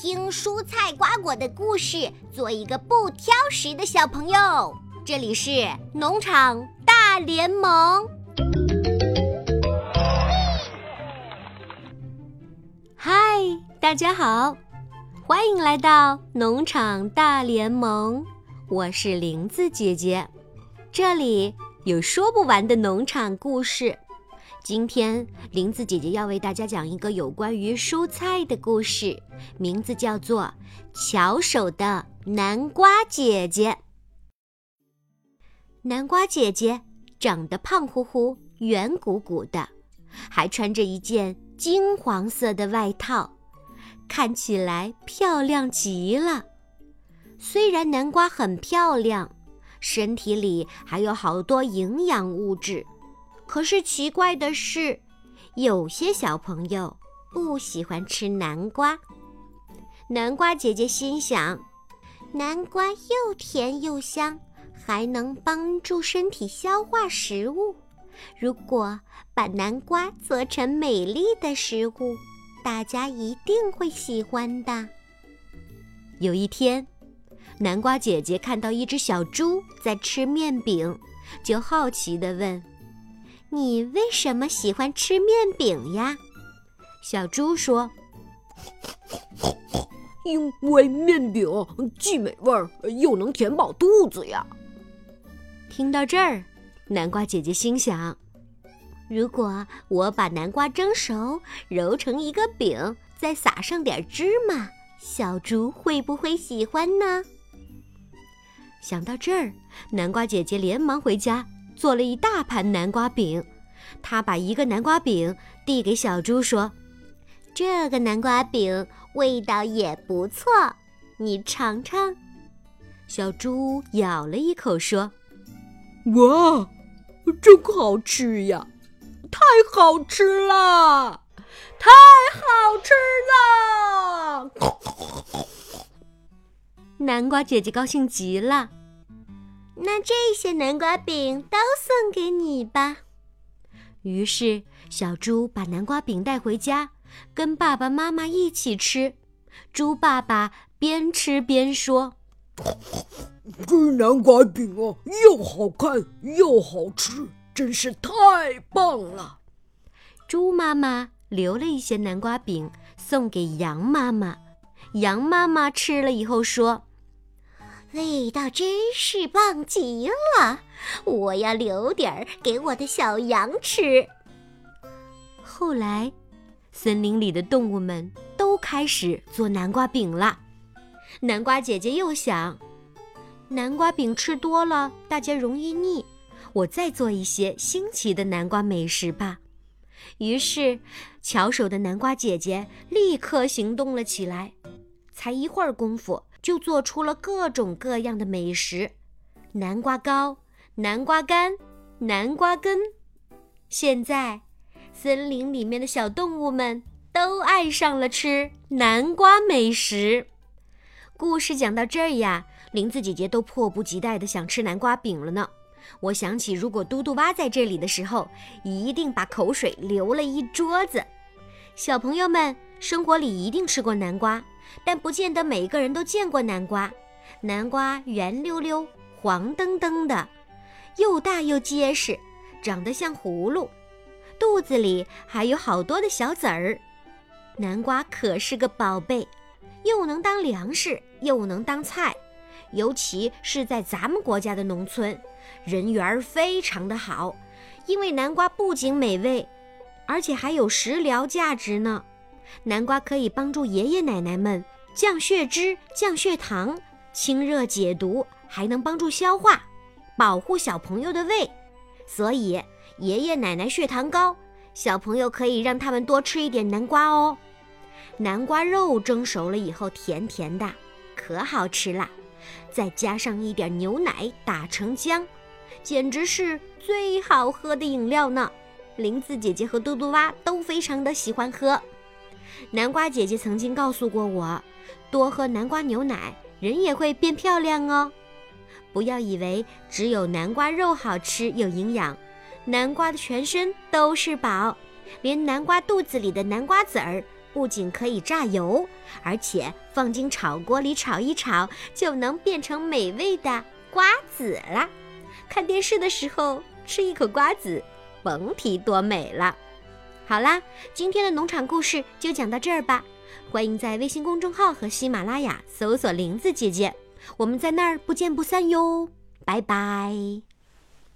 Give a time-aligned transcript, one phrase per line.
[0.00, 4.74] 听蔬菜瓜果的故事，做一个不挑食的小朋友。
[5.04, 8.08] 这里是农场大联盟。
[12.96, 13.12] 嗨，
[13.78, 14.56] 大家好，
[15.26, 18.24] 欢迎来到农场大联盟。
[18.70, 20.26] 我是林子姐姐，
[20.90, 21.54] 这里
[21.84, 23.98] 有说不完的农场故事。
[24.62, 29.20] 今天，林子姐姐要为大家讲一个有关于蔬菜的故事，
[29.58, 30.52] 名字叫做
[31.10, 33.70] 《巧手的南瓜姐姐》。
[35.82, 36.82] 南瓜姐姐
[37.18, 39.66] 长得胖乎乎、圆鼓鼓的，
[40.28, 43.38] 还穿着一件金黄色的外套，
[44.08, 46.44] 看起来漂亮极了。
[47.38, 49.34] 虽然南瓜很漂亮，
[49.80, 52.84] 身体里还有好多营养物质。
[53.50, 55.00] 可是奇怪的是，
[55.56, 56.96] 有些小朋友
[57.32, 58.96] 不喜欢吃南瓜。
[60.08, 61.58] 南瓜姐姐心想，
[62.32, 64.38] 南瓜又甜又香，
[64.86, 67.74] 还能帮助身体消化食物。
[68.38, 69.00] 如果
[69.34, 72.16] 把南瓜做成美丽的食物，
[72.62, 74.88] 大家一定会喜欢的。
[76.20, 76.86] 有一天，
[77.58, 80.96] 南瓜姐姐看到一只小猪在吃面饼，
[81.42, 82.62] 就好奇地问。
[83.52, 86.16] 你为什么喜欢吃面饼呀？
[87.02, 87.90] 小猪说
[90.24, 91.48] ：“因为面饼
[91.98, 92.52] 既美味
[93.00, 94.46] 又能填饱肚子呀。”
[95.68, 96.44] 听到这儿，
[96.86, 98.16] 南瓜姐姐心想：
[99.08, 104.68] 如果我把南瓜蒸熟，揉成一个饼，再撒上点芝麻，
[105.00, 107.24] 小猪会不会喜欢呢？
[108.80, 109.52] 想到这儿，
[109.90, 111.46] 南瓜姐姐连忙回家。
[111.80, 113.42] 做了一大盘南瓜饼，
[114.02, 116.70] 他把一个南瓜饼递给小猪，说
[117.56, 120.52] ：“这个南瓜饼味道也不错，
[121.16, 122.14] 你尝尝。”
[123.08, 125.10] 小猪咬了一口，说
[126.14, 126.68] ：“哇，
[127.40, 128.66] 真好吃呀！
[129.30, 129.40] 太
[129.72, 131.22] 好吃了，
[131.78, 131.90] 太
[132.34, 132.92] 好吃
[133.30, 134.50] 了！”
[137.00, 138.68] 南瓜姐姐高兴极了。
[139.82, 142.98] 那这些南瓜饼都送给你吧。
[144.02, 146.90] 于是，小猪把南瓜饼带回家，
[147.34, 149.14] 跟爸爸妈妈一起吃。
[149.72, 152.14] 猪爸爸边吃边说
[153.66, 159.38] ：“这南瓜饼啊，又好看又好吃，真是太棒了。”
[160.28, 164.36] 猪妈妈留了一些南瓜饼送给羊妈妈。
[164.94, 166.84] 羊妈妈吃了以后说。
[167.92, 170.60] 味道真是棒极了，
[171.04, 174.06] 我要留点儿给我的小羊吃。
[175.42, 176.12] 后来，
[176.70, 180.38] 森林里的动物们都开始做南瓜饼了。
[181.18, 182.56] 南瓜姐姐又想，
[183.48, 186.04] 南瓜饼吃多了，大家容易腻，
[186.52, 189.40] 我再做一些新奇的南瓜美食吧。
[190.18, 190.78] 于是，
[191.20, 194.52] 巧手的南瓜姐姐立刻行动了起来。
[195.12, 196.22] 才一会儿功夫。
[196.42, 198.90] 就做出了各种各样的美食：
[199.52, 200.38] 南瓜糕、
[200.76, 201.52] 南瓜干、
[201.98, 202.78] 南瓜羹。
[203.68, 204.40] 现在，
[204.92, 210.26] 森林里面的小动物们都爱上了吃南瓜美食。
[211.16, 215.48] 故事讲到这儿呀，林子姐姐都迫不及待地想吃南瓜饼了呢。
[216.00, 218.28] 我想起，如果嘟嘟蛙在这里的时候，
[218.64, 221.04] 一定把口水流了一桌子。
[221.74, 224.42] 小朋友们，生活里一定吃过南瓜。
[224.84, 226.90] 但不见得每个人都见过南瓜。
[227.40, 228.86] 南瓜圆溜溜、
[229.20, 230.28] 黄澄澄的，
[230.96, 232.18] 又大又结实，
[232.62, 233.70] 长得像葫芦，
[234.38, 236.78] 肚子里还有好多的小籽儿。
[237.56, 239.26] 南瓜可是个宝贝，
[239.84, 242.14] 又能当粮食，又能当菜，
[242.72, 245.18] 尤其是在咱们国家的农村，
[245.64, 247.36] 人缘非常的好。
[247.86, 249.46] 因为南瓜不仅美味，
[250.06, 252.04] 而且还有食疗价值呢。
[252.62, 256.78] 南瓜可以帮助爷爷奶奶们降血脂、降血糖、
[257.12, 259.62] 清热解毒，还能帮助消化，
[260.16, 261.50] 保护小朋友的胃。
[262.06, 262.60] 所以
[262.98, 264.36] 爷爷奶奶血糖高，
[264.74, 267.36] 小朋友可以让他们多吃一点南瓜哦。
[268.16, 270.70] 南瓜肉蒸熟了以后，甜甜的，
[271.14, 272.08] 可好吃了。
[272.70, 275.24] 再加上一点牛奶打成浆，
[275.82, 278.50] 简直是最好喝的饮料呢。
[278.96, 281.80] 林子姐姐和嘟嘟蛙都非常的喜欢喝。
[282.70, 284.62] 南瓜姐姐曾经告诉过我，
[285.10, 288.10] 多喝南瓜牛奶，人也会变漂亮哦。
[288.92, 292.16] 不要以为只有南瓜肉好吃有营养，
[292.64, 294.76] 南瓜的全身都是宝，
[295.22, 298.88] 连南瓜肚子里的南瓜籽儿不仅可以榨油，
[299.22, 304.06] 而且放进炒锅里炒一炒，就能变成美味的瓜
[304.36, 304.88] 子了。
[305.48, 307.82] 看电视的时候吃一口瓜子，
[308.22, 309.56] 甭提多美了。
[310.30, 310.62] 好啦，
[310.94, 313.04] 今天的农场故事就讲到这儿吧。
[313.50, 316.94] 欢迎在微信公众号和喜马拉雅搜索“林子姐姐”，
[317.36, 319.08] 我们在那儿不见不散哟。
[319.44, 320.40] 拜拜。